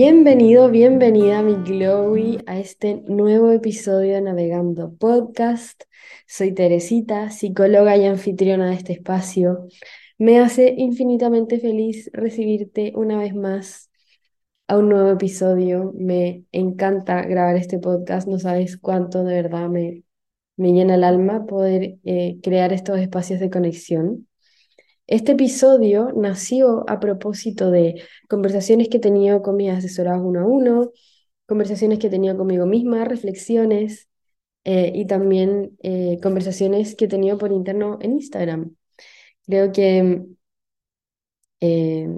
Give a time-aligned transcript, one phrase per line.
[0.00, 5.82] Bienvenido, bienvenida, mi Glowy, a este nuevo episodio de Navegando Podcast.
[6.24, 9.66] Soy Teresita, psicóloga y anfitriona de este espacio.
[10.16, 13.90] Me hace infinitamente feliz recibirte una vez más
[14.68, 15.92] a un nuevo episodio.
[15.96, 20.04] Me encanta grabar este podcast, no sabes cuánto de verdad me,
[20.56, 24.27] me llena el alma poder eh, crear estos espacios de conexión.
[25.08, 30.46] Este episodio nació a propósito de conversaciones que he tenido con mis asesorados uno a
[30.46, 30.92] uno,
[31.46, 34.10] conversaciones que he tenido conmigo misma, reflexiones
[34.64, 38.76] eh, y también eh, conversaciones que he tenido por interno en Instagram.
[39.46, 40.26] Creo que
[41.60, 42.08] eh,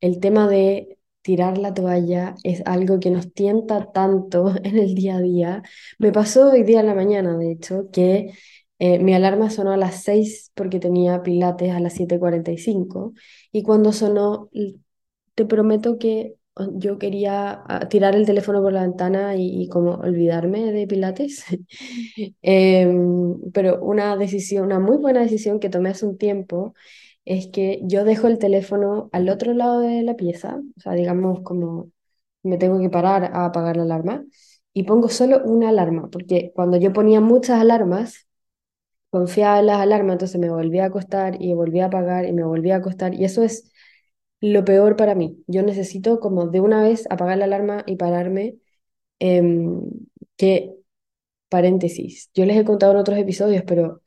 [0.00, 5.16] el tema de tirar la toalla es algo que nos tienta tanto en el día
[5.16, 5.62] a día.
[5.98, 8.32] Me pasó hoy día en la mañana, de hecho, que
[8.78, 13.14] eh, mi alarma sonó a las 6 porque tenía pilates a las 7.45
[13.52, 14.50] y cuando sonó,
[15.34, 16.36] te prometo que
[16.72, 21.44] yo quería ah, tirar el teléfono por la ventana y, como olvidarme de pilates.
[22.42, 26.74] Em, pero una decisión, una muy buena decisión que tomé hace un tiempo
[27.24, 31.40] es que yo dejo el teléfono al otro lado de la pieza, o sea, digamos
[31.42, 31.90] como
[32.42, 34.24] me tengo que parar a apagar la alarma
[34.72, 38.25] y pongo solo una alarma, porque cuando yo ponía muchas alarmas,
[39.10, 42.44] confiaba en las alarmas, entonces me volvía a acostar y volvía a apagar y me
[42.44, 43.72] volvía a acostar y eso es
[44.40, 45.42] lo peor para mí.
[45.46, 48.56] Yo necesito como de una vez apagar la alarma y pararme.
[49.20, 49.82] Em,
[50.36, 50.74] que,
[51.48, 54.02] paréntesis, yo les he contado en otros episodios, pero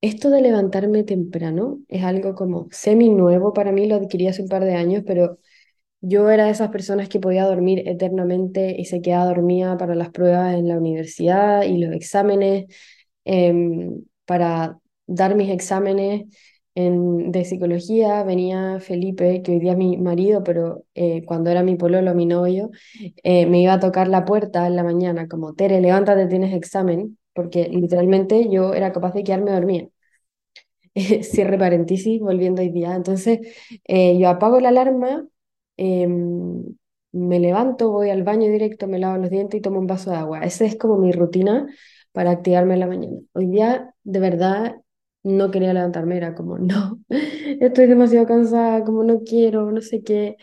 [0.00, 4.48] esto de levantarme temprano es algo como semi nuevo para mí, lo adquirí hace un
[4.48, 5.38] par de años, pero
[6.00, 10.10] yo era de esas personas que podía dormir eternamente y se quedaba dormida para las
[10.10, 12.66] pruebas en la universidad y los exámenes.
[13.24, 16.24] Em, para dar mis exámenes
[16.74, 21.62] en, de psicología, venía Felipe, que hoy día es mi marido, pero eh, cuando era
[21.62, 22.70] mi pololo, mi novio,
[23.22, 27.18] eh, me iba a tocar la puerta en la mañana, como, Tere, levántate, tienes examen,
[27.34, 29.88] porque literalmente yo era capaz de quedarme dormida.
[31.22, 32.94] Cierre paréntesis, volviendo hoy día.
[32.94, 33.40] Entonces,
[33.84, 35.26] eh, yo apago la alarma,
[35.76, 36.64] em,
[37.12, 40.16] me levanto, voy al baño directo, me lavo los dientes y tomo un vaso de
[40.16, 40.40] agua.
[40.40, 41.66] Esa es como mi rutina
[42.12, 43.16] para activarme en la mañana.
[43.32, 44.76] Hoy día, de verdad,
[45.22, 50.36] no quería levantarme, era como, no, estoy demasiado cansada, como no quiero, no sé qué.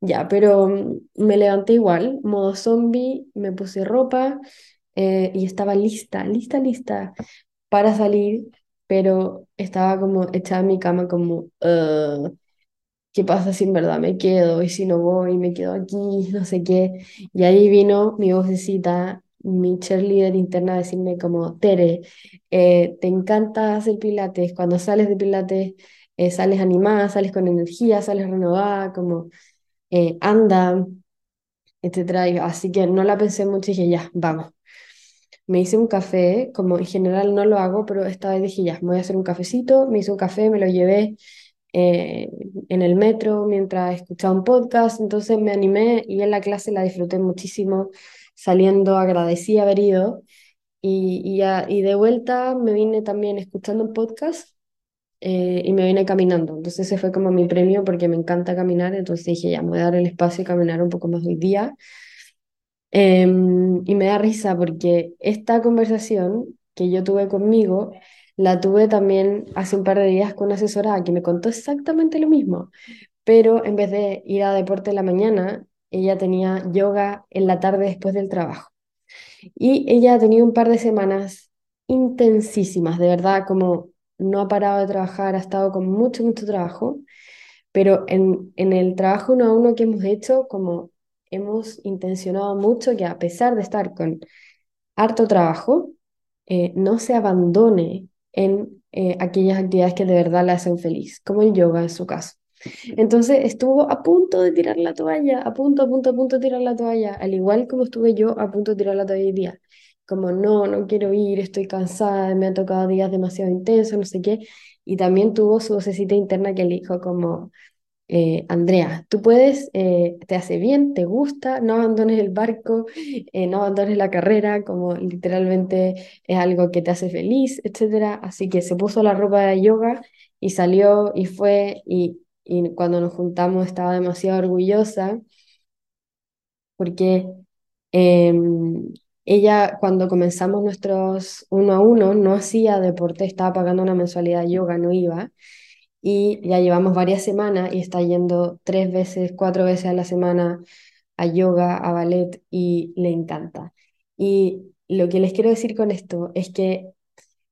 [0.00, 4.40] Ya, pero mm, me levanté igual, modo zombie, me puse ropa
[4.96, 7.14] eh, y estaba lista, lista, lista
[7.68, 8.50] para salir,
[8.86, 11.48] pero estaba como echada en mi cama como,
[13.12, 14.62] ¿qué pasa si en verdad me quedo?
[14.62, 15.96] Y si no voy, me quedo aquí,
[16.32, 17.04] no sé qué.
[17.32, 22.02] Y ahí vino mi vocecita mi cheerleader interna decirme como, Tere,
[22.50, 25.74] eh, te encanta hacer pilates, cuando sales de pilates
[26.16, 29.30] eh, sales animada, sales con energía, sales renovada, como
[29.90, 30.86] eh, anda,
[31.82, 32.44] etc.
[32.44, 34.52] Así que no la pensé mucho y dije, ya, vamos.
[35.46, 38.78] Me hice un café, como en general no lo hago, pero esta vez dije, ya,
[38.82, 41.16] voy a hacer un cafecito, me hice un café, me lo llevé
[41.72, 46.82] en el metro mientras escuchaba un podcast, entonces me animé y en la clase la
[46.82, 47.90] disfruté muchísimo
[48.42, 50.22] saliendo agradecí haber ido
[50.82, 51.42] y, y,
[51.74, 54.50] y de vuelta me vine también escuchando un podcast
[55.20, 56.56] eh, y me vine caminando.
[56.56, 59.78] Entonces ese fue como mi premio porque me encanta caminar, entonces dije, ya, me voy
[59.80, 61.74] a dar el espacio y caminar un poco más hoy día.
[62.92, 67.92] Em, y me da risa porque esta conversación que yo tuve conmigo,
[68.36, 72.18] la tuve también hace un par de días con una asesora que me contó exactamente
[72.18, 72.70] lo mismo,
[73.24, 77.60] pero en vez de ir a deporte en la mañana, ella tenía yoga en la
[77.60, 78.70] tarde después del trabajo.
[79.54, 81.50] Y ella ha tenido un par de semanas
[81.86, 86.98] intensísimas, de verdad, como no ha parado de trabajar, ha estado con mucho, mucho trabajo,
[87.72, 90.90] pero en, en el trabajo uno a uno que hemos hecho, como
[91.30, 94.20] hemos intencionado mucho que a pesar de estar con
[94.96, 95.90] harto trabajo,
[96.46, 101.42] eh, no se abandone en eh, aquellas actividades que de verdad la hacen feliz, como
[101.42, 102.34] el yoga en su caso.
[102.96, 106.42] Entonces estuvo a punto de tirar la toalla, a punto, a punto, a punto de
[106.42, 109.32] tirar la toalla, al igual como estuve yo a punto de tirar la toalla hoy
[109.32, 109.60] día.
[110.06, 114.20] Como no, no quiero ir, estoy cansada, me han tocado días demasiado intensos, no sé
[114.20, 114.40] qué.
[114.84, 117.52] Y también tuvo su vocecita interna que le dijo como,
[118.08, 123.46] eh, Andrea, tú puedes, eh, te hace bien, te gusta, no abandones el barco, eh,
[123.46, 125.94] no abandones la carrera, como literalmente
[126.26, 128.14] es algo que te hace feliz, etc.
[128.22, 130.02] Así que se puso la ropa de yoga
[130.40, 135.20] y salió y fue y y cuando nos juntamos estaba demasiado orgullosa
[136.76, 137.26] porque
[137.92, 138.92] em,
[139.24, 144.52] ella cuando comenzamos nuestros uno a uno no hacía deporte, estaba pagando una mensualidad de
[144.52, 145.30] yoga, no iba.
[146.02, 150.62] Y ya llevamos varias semanas y está yendo tres veces, cuatro veces a la semana
[151.16, 153.74] a yoga, a ballet y le encanta.
[154.16, 156.92] Y lo que les quiero decir con esto es que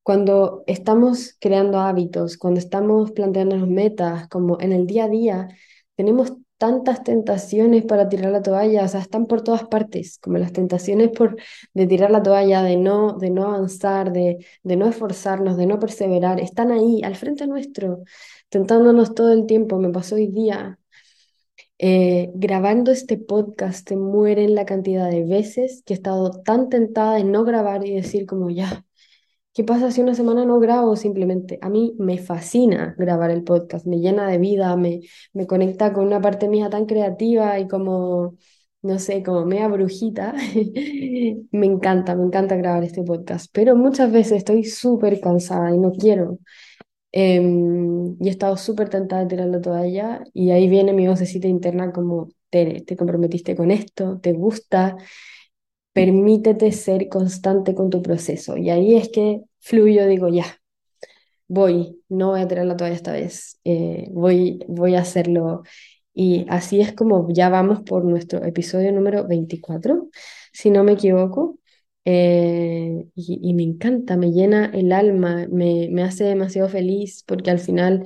[0.09, 5.47] cuando estamos creando hábitos, cuando estamos planteándonos metas, como en el día a día,
[5.95, 10.51] tenemos tantas tentaciones para tirar la toalla, o sea, están por todas partes, como las
[10.51, 11.37] tentaciones por,
[11.75, 15.77] de tirar la toalla, de no, de no avanzar, de, de no esforzarnos, de no
[15.77, 18.01] perseverar, están ahí, al frente nuestro,
[18.49, 19.77] tentándonos todo el tiempo.
[19.77, 20.79] Me pasó hoy día
[21.77, 27.13] eh, grabando este podcast, te mueren la cantidad de veces que he estado tan tentada
[27.13, 28.87] de no grabar y decir como ya.
[29.59, 31.59] ¿Qué pasa si una semana no grabo simplemente?
[31.61, 35.01] A mí me fascina grabar el podcast, me llena de vida, me,
[35.33, 38.37] me conecta con una parte mía tan creativa y como,
[38.81, 40.33] no sé, como mea brujita.
[41.51, 45.91] me encanta, me encanta grabar este podcast, pero muchas veces estoy súper cansada y no
[45.91, 46.39] quiero.
[47.11, 51.47] Em, y he estado súper tentada de tirar la toalla y ahí viene mi vocecita
[51.49, 54.95] interna como, te, te comprometiste con esto, te gusta,
[55.93, 58.57] permítete ser constante con tu proceso.
[58.57, 60.59] Y ahí es que fluyo, digo, ya,
[61.47, 65.63] voy, no voy a tirar la esta vez, eh, voy, voy a hacerlo.
[66.13, 70.09] Y así es como ya vamos por nuestro episodio número 24,
[70.53, 71.59] si no me equivoco.
[72.05, 77.59] Eh, y, me encanta, me llena el alma, me, me hace demasiado feliz porque al
[77.59, 78.03] final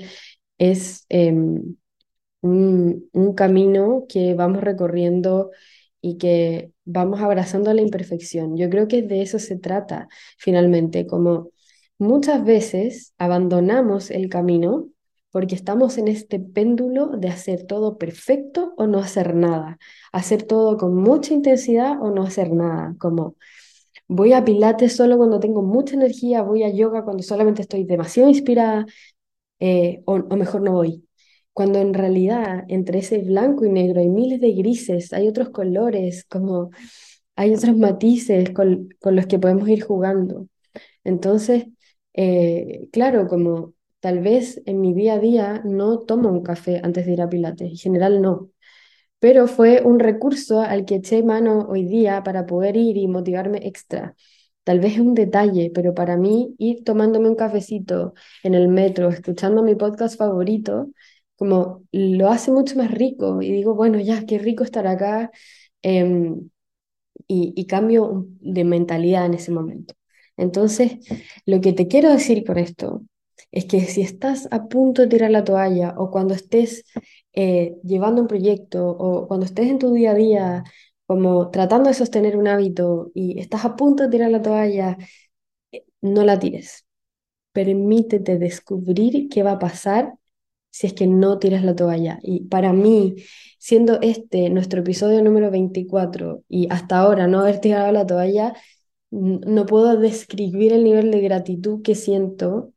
[0.57, 1.75] es em,
[2.41, 5.51] un, un camino que vamos recorriendo
[6.03, 8.57] y que vamos abrazando la imperfección.
[8.57, 11.51] Yo creo que de eso se trata finalmente, como
[11.97, 14.89] muchas veces abandonamos el camino
[15.31, 19.79] porque estamos en este péndulo de hacer todo perfecto o no hacer nada,
[20.11, 23.37] hacer todo con mucha intensidad o no hacer nada, como
[24.09, 28.29] voy a pilates solo cuando tengo mucha energía, voy a yoga cuando solamente estoy demasiado
[28.29, 28.85] inspirada,
[29.59, 31.07] eh, o, o mejor no voy
[31.53, 36.25] cuando en realidad entre ese blanco y negro hay miles de grises, hay otros colores,
[36.25, 36.71] como
[37.35, 40.47] hay otros matices con, los que podemos ir jugando.
[41.03, 41.65] Entonces,
[42.13, 47.05] eh, claro, como tal vez en mi día a día no tomo un café antes
[47.05, 48.49] de ir a Pilates, en general no,
[49.19, 53.59] pero fue un recurso al que eché mano hoy día para poder ir y motivarme
[53.67, 54.15] extra.
[54.63, 58.13] Tal vez es un detalle, pero para mí ir tomándome un cafecito
[58.43, 60.89] en el metro, escuchando mi podcast favorito,
[61.43, 65.29] como lo hace mucho más rico y digo, bueno, ya, qué rico estar acá
[65.81, 66.49] em,
[67.27, 69.93] y, cambio de mentalidad en ese momento.
[70.37, 70.99] Entonces,
[71.45, 73.03] lo que te quiero decir con esto
[73.51, 76.85] es que si estás a punto de tirar la toalla o cuando estés
[77.33, 80.63] eh, llevando un proyecto o cuando estés en tu día a día
[81.07, 84.97] como tratando de sostener un hábito y estás a punto de tirar la toalla,
[85.71, 86.85] eh, no la tires.
[87.53, 90.13] Permítete descubrir qué va a pasar
[90.73, 92.19] si es que no tiras la toalla.
[92.23, 93.15] Y para mí,
[93.59, 98.55] siendo este nuestro episodio número 24 y hasta ahora no haber tirado la toalla,
[99.11, 102.73] no puedo describir el nivel de gratitud que siento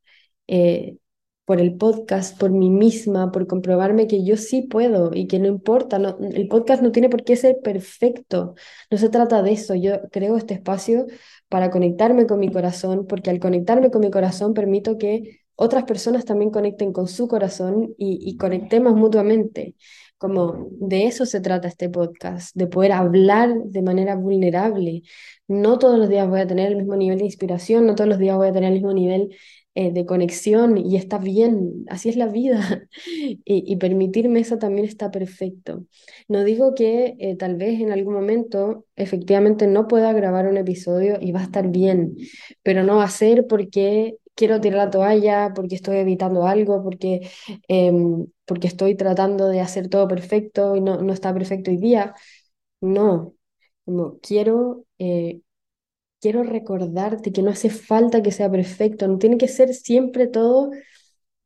[0.47, 0.99] eh,
[1.47, 5.47] por el podcast, por mí misma, por comprobarme que yo sí puedo y que no
[5.49, 8.55] importa, el podcast no tiene por qué ser perfecto,
[8.91, 11.07] no se trata de eso, yo creo este espacio
[11.49, 16.25] para conectarme con mi corazón, porque al conectarme con mi corazón permito que otras personas
[16.25, 19.75] también conecten con su corazón y, conectemos mutuamente.
[20.19, 25.03] Como de eso se trata este podcast, de poder hablar de manera vulnerable.
[25.49, 28.19] No todos los días voy a tener el mismo nivel de inspiración, no todos los
[28.19, 29.31] días voy a tener el mismo nivel
[29.75, 32.87] eh, de conexión y está bien, así es la vida.
[33.45, 35.85] y, permitirme eso también está perfecto.
[36.29, 41.19] No digo que eh, tal vez en algún momento efectivamente no pueda grabar un episodio
[41.21, 42.17] y va a estar bien,
[42.63, 47.31] pero no va a ser porque quiero tirar la toalla, porque estoy evitando algo, porque,
[47.69, 52.15] em, porque estoy tratando de hacer todo perfecto y no, no está perfecto hoy día.
[52.81, 53.35] No,
[53.87, 55.43] como quiero, eh,
[56.21, 60.71] quiero recordarte que no hace falta que sea perfecto, no tiene que ser siempre todo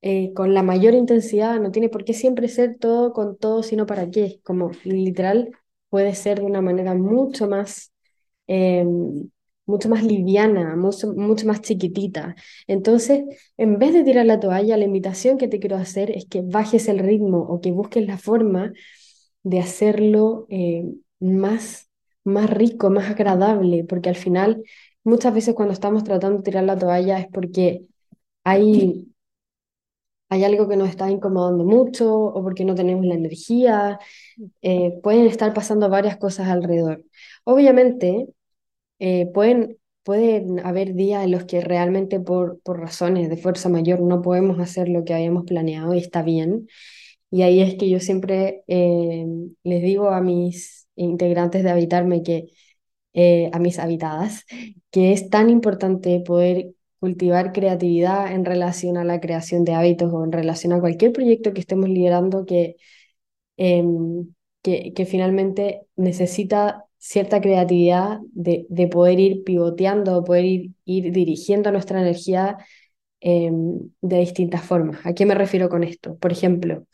[0.02, 3.86] eh, con la mayor intensidad, no tiene por qué siempre ser todo con todo, sino
[3.86, 5.50] para qué, como literal
[5.90, 7.92] puede ser de una manera mucho más...
[8.46, 9.30] Em,
[9.70, 12.36] mucho más liviana, mucho, mucho más chiquitita.
[12.66, 13.24] Entonces,
[13.56, 16.88] en vez de tirar la toalla, la invitación que te quiero hacer es que bajes
[16.88, 18.72] el ritmo o que busques la forma
[19.42, 20.84] de hacerlo eh,
[21.20, 21.88] más,
[22.24, 24.62] más rico, más agradable, porque al final,
[25.04, 27.84] muchas veces cuando estamos tratando de tirar la toalla es porque
[28.44, 29.08] hay,
[30.28, 33.98] hay algo que nos está incomodando mucho o porque no tenemos la energía,
[34.62, 37.04] eh, pueden estar pasando varias cosas alrededor.
[37.44, 38.28] Obviamente,
[39.00, 44.00] eh, pueden, pueden haber días en los que realmente por, por razones de fuerza mayor
[44.00, 46.68] no podemos hacer lo que habíamos planeado y está bien.
[47.30, 49.26] Y ahí es que yo siempre eh,
[49.64, 52.48] les digo a mis, integrantes de Habitarme que
[53.14, 54.44] eh, a mis habitadas,
[54.90, 60.24] que es tan importante poder cultivar creatividad en relación a la creación de hábitos o
[60.24, 62.76] en relación a cualquier proyecto que estemos liderando que,
[63.56, 71.12] em, que, que, finalmente necesita cierta creatividad de, de poder ir pivoteando, poder ir, ir
[71.12, 72.58] dirigiendo nuestra energía
[73.20, 75.00] em, de distintas formas.
[75.04, 76.16] ¿A qué me refiero con esto?
[76.18, 76.84] Por ejemplo,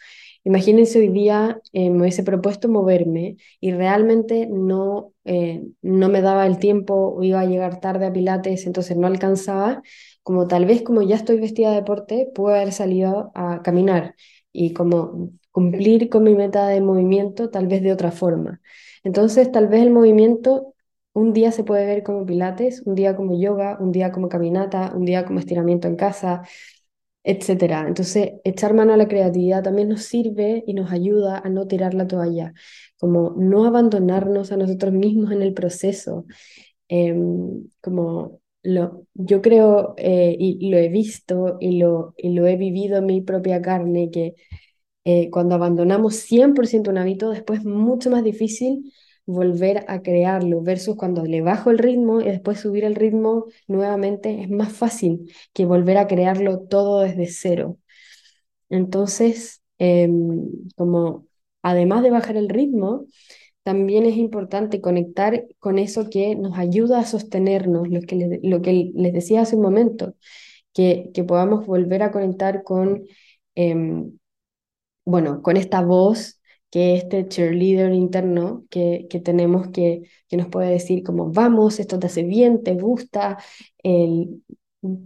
[0.44, 6.46] Imagínense hoy día eh, me hubiese propuesto moverme y realmente no, eh, no me daba
[6.46, 9.82] el tiempo iba a llegar tarde a Pilates, entonces no alcanzaba.
[10.22, 14.14] Como tal vez como ya estoy vestida de deporte, puedo haber salido a caminar
[14.52, 18.60] y como cumplir con mi meta de movimiento tal vez de otra forma.
[19.04, 20.74] Entonces tal vez el movimiento
[21.14, 24.92] un día se puede ver como Pilates, un día como yoga, un día como caminata,
[24.94, 26.42] un día como estiramiento en casa,
[27.24, 27.86] etcétera.
[27.88, 31.94] Entonces, echar mano a la creatividad también nos sirve y nos ayuda a no tirar
[31.94, 32.52] la toalla,
[32.98, 36.26] como no abandonarnos a nosotros mismos en el proceso.
[36.88, 42.56] Em, como lo, yo creo eh, y, lo he visto y lo, y lo he
[42.56, 44.34] vivido en mi propia carne, que
[45.06, 48.92] eh, cuando abandonamos 100% un hábito, después es mucho más difícil
[49.26, 54.42] volver a crearlo, versus cuando le bajo el ritmo y después subir el ritmo nuevamente
[54.42, 57.78] es más fácil que volver a crearlo todo desde cero.
[58.68, 61.26] Entonces, em, como
[61.62, 63.06] además de bajar el ritmo,
[63.64, 68.62] también es importante conectar con eso que nos ayuda a sostenernos, lo que les, lo
[68.62, 70.14] que les decía hace un momento,
[70.74, 73.04] que, que podamos volver a conectar con,
[73.56, 74.18] em,
[75.06, 80.70] bueno, con esta voz que este cheerleader interno que, que tenemos que, que, nos puede
[80.72, 83.38] decir como, vamos, esto te hace bien, te gusta,
[83.84, 84.42] el,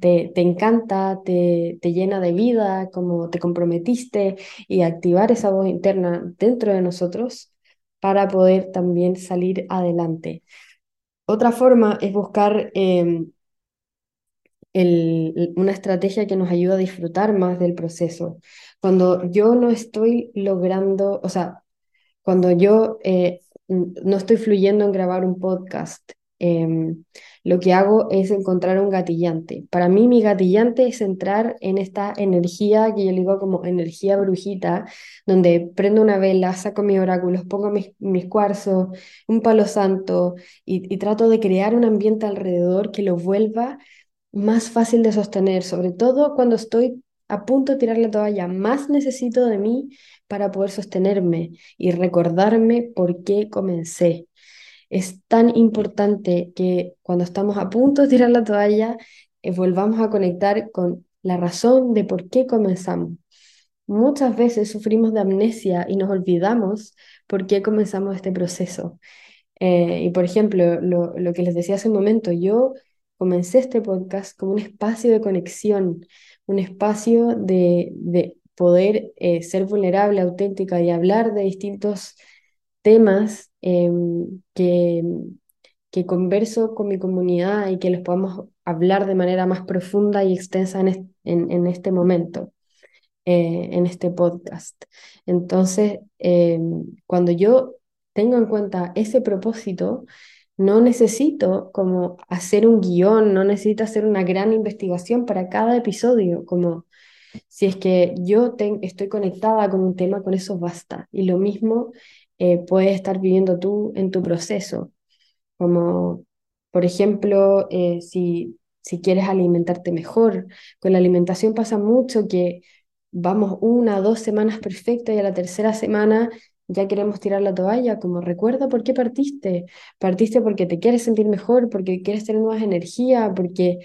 [0.00, 4.37] te, te, encanta, te, te llena de vida, como te comprometiste
[4.69, 7.52] y activar esa voz interna dentro de nosotros
[8.00, 10.42] para poder también salir adelante.
[11.26, 13.26] Otra forma es buscar eh,
[14.73, 18.38] el, una estrategia que nos ayuda a disfrutar más del proceso.
[18.81, 21.63] Cuando yo no estoy logrando, o sea,
[22.23, 27.05] cuando yo eh, no estoy fluyendo en grabar un podcast, em,
[27.45, 29.65] lo que hago es encontrar un gatillante.
[29.71, 34.87] Para mí mi gatillante es entrar en esta energía que yo digo como energía brujita,
[35.27, 38.89] donde prendo una vela, saco mis oráculos, pongo mis, mis cuarzos,
[39.29, 40.35] un palo santo
[40.65, 43.79] y, y trato de crear un ambiente alrededor que lo vuelva
[44.33, 48.89] más fácil de sostener, sobre todo cuando estoy a punto de tirar la toalla, más
[48.91, 49.91] necesito de mí
[50.29, 54.29] para poder sostenerme y recordarme por qué comencé.
[54.91, 58.97] Es tan importante que cuando estamos a punto de tirar la toalla,
[59.43, 63.13] eh, volvamos a conectar con la razón de por qué comenzamos.
[63.87, 66.95] Muchas veces sufrimos de amnesia y nos olvidamos
[67.27, 69.01] por qué comenzamos este proceso.
[69.61, 72.75] Eh, y por ejemplo, lo, lo que les decía hace un momento, yo
[73.19, 76.07] comencé este podcast como un espacio de conexión,
[76.50, 82.16] un espacio de, de poder eh, ser vulnerable, auténtica y hablar de distintos
[82.83, 85.02] temas em, que,
[85.90, 90.35] que converso con mi comunidad y que los podamos hablar de manera más profunda y
[90.35, 92.52] extensa en, en, este momento,
[93.25, 94.85] eh, en este podcast.
[95.26, 97.76] Entonces, em, cuando yo
[98.12, 100.04] tengo en cuenta ese propósito,
[100.61, 106.45] no necesito como hacer un guion, no necesito hacer una gran investigación para cada episodio,
[106.45, 106.85] como
[107.49, 111.09] si es que yo estoy conectada con un tema, con eso basta.
[111.12, 111.93] Y lo mismo
[112.38, 114.93] eh, puedes estar viviendo tú en tu proceso,
[115.57, 116.25] como
[116.71, 120.47] por ejemplo, eh, si, si quieres alimentarte mejor,
[120.79, 122.61] con la alimentación pasa mucho que
[123.12, 126.31] vamos una, dos semanas perfectas y a la tercera semana
[126.71, 129.67] ya queremos tirar la toalla, como recuerda por qué partiste.
[129.99, 133.79] Partiste porque te quieres sentir mejor, porque quieres tener más energía, porque,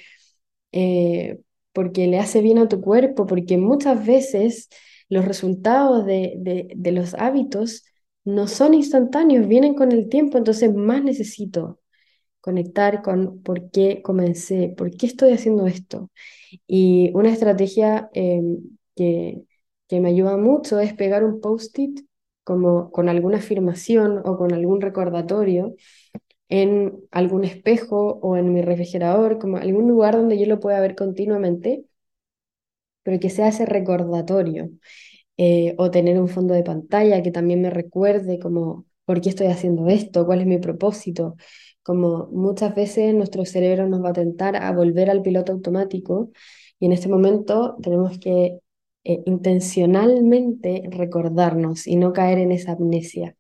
[0.71, 1.39] eh,
[1.73, 4.69] porque le hace bien a tu cuerpo, porque muchas veces
[5.09, 6.33] los resultados de,
[6.75, 7.85] de, los hábitos
[8.23, 11.79] no son instantáneos, vienen con el tiempo, entonces más necesito
[12.41, 16.11] conectar con por qué comencé, por qué estoy haciendo esto.
[16.67, 18.41] Y una estrategia eh,
[18.95, 19.43] que,
[19.87, 22.01] que me ayuda mucho es pegar un post-it
[22.45, 25.75] como con alguna afirmación o con algún recordatorio
[26.49, 30.95] en algún espejo o en mi refrigerador, como algún lugar donde yo lo pueda ver
[30.95, 31.85] continuamente,
[33.03, 34.69] pero que sea ese recordatorio.
[35.37, 39.47] Eh, o tener un fondo de pantalla que también me recuerde como por qué estoy
[39.47, 41.37] haciendo esto, cuál es mi propósito.
[41.83, 46.31] Como muchas veces nuestro cerebro nos va a tentar a volver al piloto automático
[46.79, 48.59] y en este momento tenemos que
[49.05, 53.35] eh, intencionalmente recordarnos y no caer en esa amnesia.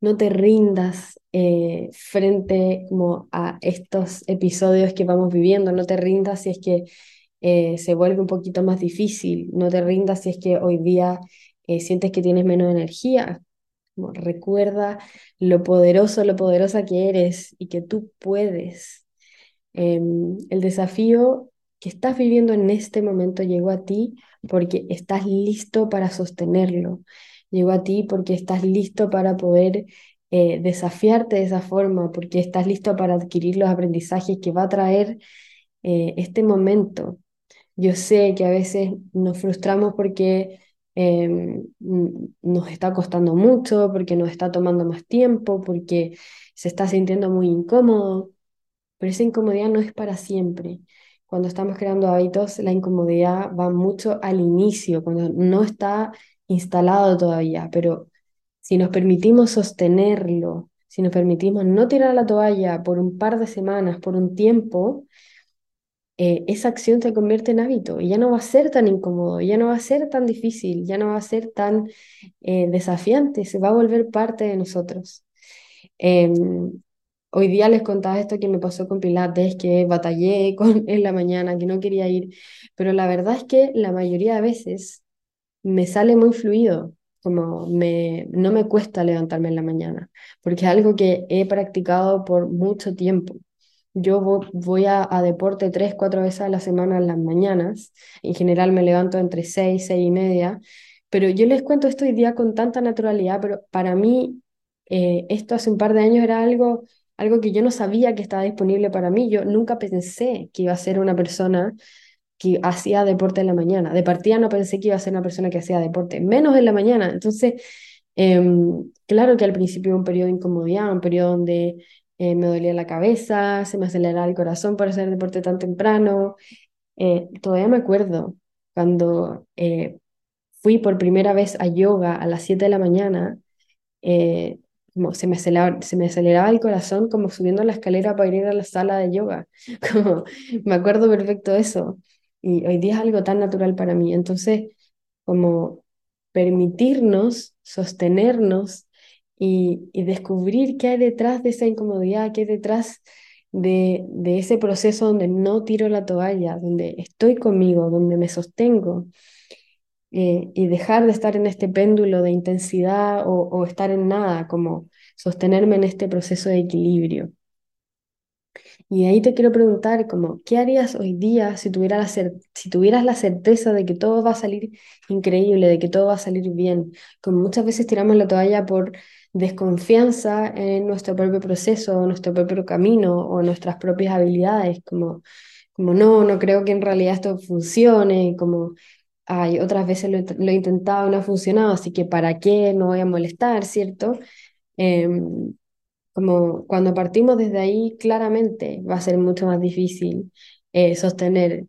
[0.00, 6.42] no te rindas eh, frente como a estos episodios que vamos viviendo, no te rindas
[6.42, 6.84] si es que
[7.40, 11.20] eh, se vuelve un poquito más difícil, no te rindas si es que hoy día
[11.80, 13.42] sientes que tienes menos energía.
[14.14, 14.98] recuerda
[15.38, 19.06] lo poderoso, lo poderosa que eres y que tú puedes.
[19.74, 21.50] Em, el desafío
[21.80, 24.16] que estás viviendo en este momento llegó a ti
[24.48, 27.00] porque estás listo para sostenerlo.
[27.50, 29.86] Llegó a ti porque estás listo para poder
[30.30, 34.68] eh, desafiarte de esa forma, porque estás listo para adquirir los aprendizajes que va a
[34.68, 35.18] traer
[35.82, 37.18] eh, este momento.
[37.76, 40.60] Yo sé que a veces nos frustramos porque
[40.94, 41.64] em,
[42.42, 46.16] nos está costando mucho, porque nos está tomando más tiempo, porque
[46.54, 48.30] se está sintiendo muy incómodo,
[48.98, 50.80] pero esa incomodidad no es para siempre.
[51.28, 56.12] Cuando estamos creando hábitos, la incomodidad va mucho al inicio, cuando no está
[56.48, 58.08] instalado todavía, pero
[58.60, 63.46] si nos permitimos sostenerlo, si nos permitimos no tirar la toalla por un par de
[63.46, 65.06] semanas, por un tiempo,
[66.16, 69.40] eh, esa acción se convierte en hábito y ya no va a ser tan incómodo,
[69.40, 71.88] ya no va a ser tan difícil, ya no va a ser tan
[72.40, 75.24] eh, desafiante, se va a volver parte de nosotros.
[75.98, 76.82] Em,
[77.30, 81.12] hoy día les contaba esto que me pasó con Pilates, que batallé con, en la
[81.12, 82.34] mañana, que no quería ir,
[82.74, 85.02] pero la verdad es que la mayoría de veces
[85.62, 90.10] me sale muy fluido, como me, no me cuesta levantarme en la mañana,
[90.42, 93.36] porque es algo que he practicado por mucho tiempo.
[93.94, 94.20] Yo
[94.52, 97.92] voy a, deporte tres, cuatro veces a la semana en las mañanas.
[98.22, 100.60] En general me levanto entre seis, seis y media.
[101.10, 104.42] Pero yo les cuento esto hoy día con tanta naturalidad, pero para mí
[104.90, 106.84] eh, esto hace un par de años era algo,
[107.18, 109.30] algo que yo no sabía que estaba disponible para mí.
[109.30, 111.74] Yo nunca pensé que iba a ser una persona
[112.38, 113.92] que hacía deporte en la mañana.
[113.92, 116.64] De partida no pensé que iba a ser una persona que hacía deporte, menos en
[116.64, 117.10] la mañana.
[117.10, 117.62] Entonces,
[118.16, 121.84] em, claro que al principio un periodo de incomodidad, un periodo donde
[122.18, 126.36] eh, me dolía la cabeza, se me aceleraba el corazón por hacer deporte tan temprano.
[126.96, 128.34] Eh, todavía me acuerdo
[128.74, 129.98] cuando eh,
[130.62, 133.38] fui por primera vez a yoga a las 7 de la mañana,
[135.12, 138.52] se me, aceleraba, se me aceleraba el corazón como subiendo la escalera para ir a
[138.52, 139.46] la sala de yoga.
[140.64, 141.98] Me acuerdo perfecto eso.
[142.42, 144.14] Y hoy día es algo tan natural para mí.
[144.14, 144.70] Entonces,
[145.24, 145.84] como
[146.32, 148.86] permitirnos sostenernos
[149.38, 153.02] y, descubrir qué hay detrás de esa incomodidad, qué hay detrás
[153.52, 159.06] de, ese proceso donde no tiro la toalla, donde estoy conmigo, donde me sostengo.
[160.10, 164.88] Eh, y dejar de estar en este péndulo de intensidad o, estar en nada, como
[165.16, 167.32] sostenerme en este proceso de equilibrio.
[168.88, 173.04] Y ahí te quiero preguntar, como, ¿qué harías hoy día si, tuviera la si tuvieras
[173.04, 174.70] la certeza de que todo va a salir
[175.08, 176.92] increíble, de que todo va a salir bien?
[177.20, 178.92] Como muchas veces tiramos la toalla por
[179.32, 185.22] desconfianza en nuestro propio proceso, nuestro propio camino o nuestras propias habilidades, como,
[185.72, 188.74] como no, no creo que en realidad esto funcione, como
[189.28, 190.18] hay otras veces lo,
[190.50, 192.74] he intentado y no ha funcionado, así que ¿para qué?
[192.74, 194.18] No voy a molestar, ¿cierto?
[194.76, 195.54] Em,
[196.12, 200.32] como cuando partimos desde ahí, claramente va a ser mucho más difícil
[200.72, 201.66] eh, sostener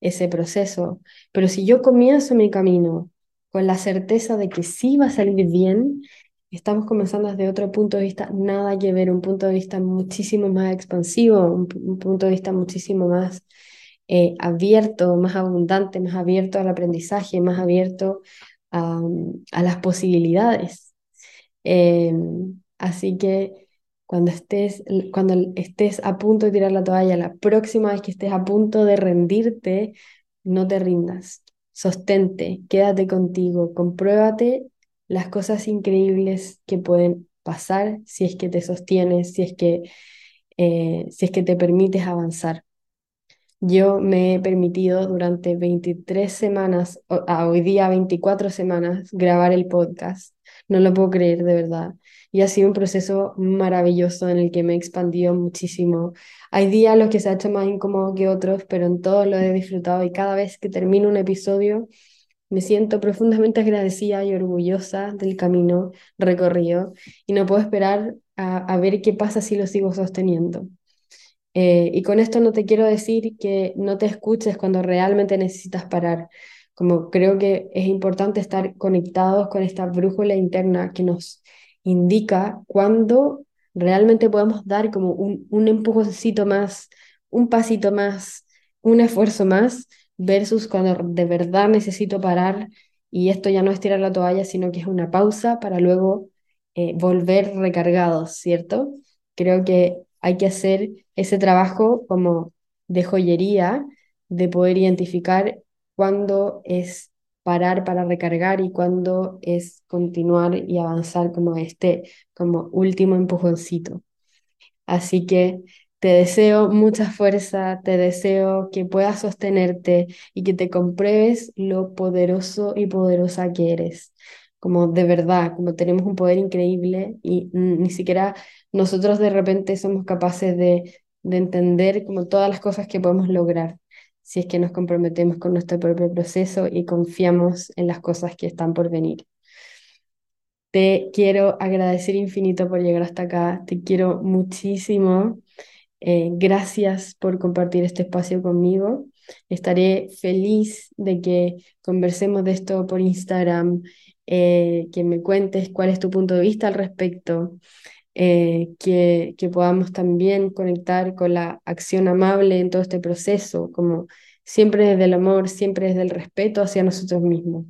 [0.00, 1.00] ese proceso.
[1.32, 3.10] Pero si yo comienzo mi camino
[3.50, 6.02] con la certeza de que sí va a salir bien,
[6.50, 10.48] estamos comenzando desde otro punto de vista, nada que ver, un punto de vista muchísimo
[10.48, 13.42] más expansivo, un, punto de vista muchísimo más
[14.12, 18.22] eh, abierto, más abundante, más abierto al aprendizaje, más abierto
[18.72, 19.00] a,
[19.62, 20.94] las posibilidades.
[21.64, 23.68] Em, así que
[24.06, 28.32] cuando estés, cuando estés a punto de tirar la toalla, la próxima vez que estés
[28.32, 29.94] a punto de rendirte,
[30.44, 34.66] no te rindas, sostente, quédate contigo, compruébate
[35.08, 39.82] las cosas increíbles que pueden pasar si es que te sostienes, si es que,
[40.56, 42.64] eh, si es que te permites avanzar.
[43.60, 50.34] Yo me he permitido durante 23 semanas, a hoy día 24 semanas, grabar el podcast.
[50.68, 51.94] No lo puedo creer, de verdad.
[52.32, 56.14] Y ha sido un proceso maravilloso en el que me he expandido muchísimo.
[56.50, 59.36] Hay días los que se ha hecho más incómodo que otros, pero en todos lo
[59.36, 61.88] he disfrutado y cada vez que termino un episodio
[62.50, 66.94] me siento profundamente agradecida y orgullosa del camino recorrido
[67.26, 70.66] y no puedo esperar a, ver qué pasa si lo sigo sosteniendo.
[71.54, 75.84] Eh, y con esto no te quiero decir que no te escuches cuando realmente necesitas
[75.86, 76.28] parar.
[76.74, 81.42] Como creo que es importante estar conectados con esta brújula interna que nos
[81.82, 86.88] indica cuando realmente podemos dar como un, un empujoncito más,
[87.30, 88.46] un pasito más,
[88.82, 92.68] un esfuerzo más versus cuando de verdad necesito parar
[93.10, 96.28] y esto ya no es tirar la toalla, sino que es una pausa para luego
[96.74, 98.94] eh, volver recargados, ¿cierto?
[99.34, 102.52] Creo que hay que hacer ese trabajo como
[102.88, 103.86] de joyería,
[104.28, 105.60] de poder identificar
[105.96, 107.10] cuándo es
[107.42, 112.02] parar para recargar y cuándo es continuar y avanzar como este,
[112.34, 114.02] como último empujoncito.
[114.86, 115.62] Así que
[116.00, 122.74] te deseo mucha fuerza, te deseo que puedas sostenerte y que te compruebes lo poderoso
[122.76, 124.12] y poderosa que eres.
[124.60, 128.34] Como de verdad, como tenemos un poder increíble y ni siquiera
[128.72, 133.78] nosotros de repente somos capaces de, de entender como todas las cosas que podemos lograr
[134.22, 138.46] si es que nos comprometemos con nuestro propio proceso y confiamos en las cosas que
[138.46, 139.26] están por venir.
[140.70, 145.40] Te quiero agradecer infinito por llegar hasta acá, te quiero muchísimo.
[146.00, 149.06] Eh, gracias por compartir este espacio conmigo.
[149.48, 153.82] Estaré feliz de que conversemos de esto por Instagram,
[154.30, 157.58] eh, que me cuentes cuál es tu punto de vista al respecto,
[158.14, 164.06] eh, que, que podamos también conectar con la acción amable en todo este proceso, como
[164.44, 167.66] siempre desde el amor, siempre desde el respeto hacia nosotros mismos.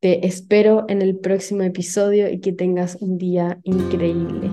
[0.00, 4.50] Te espero en el próximo episodio y que tengas un día increíble.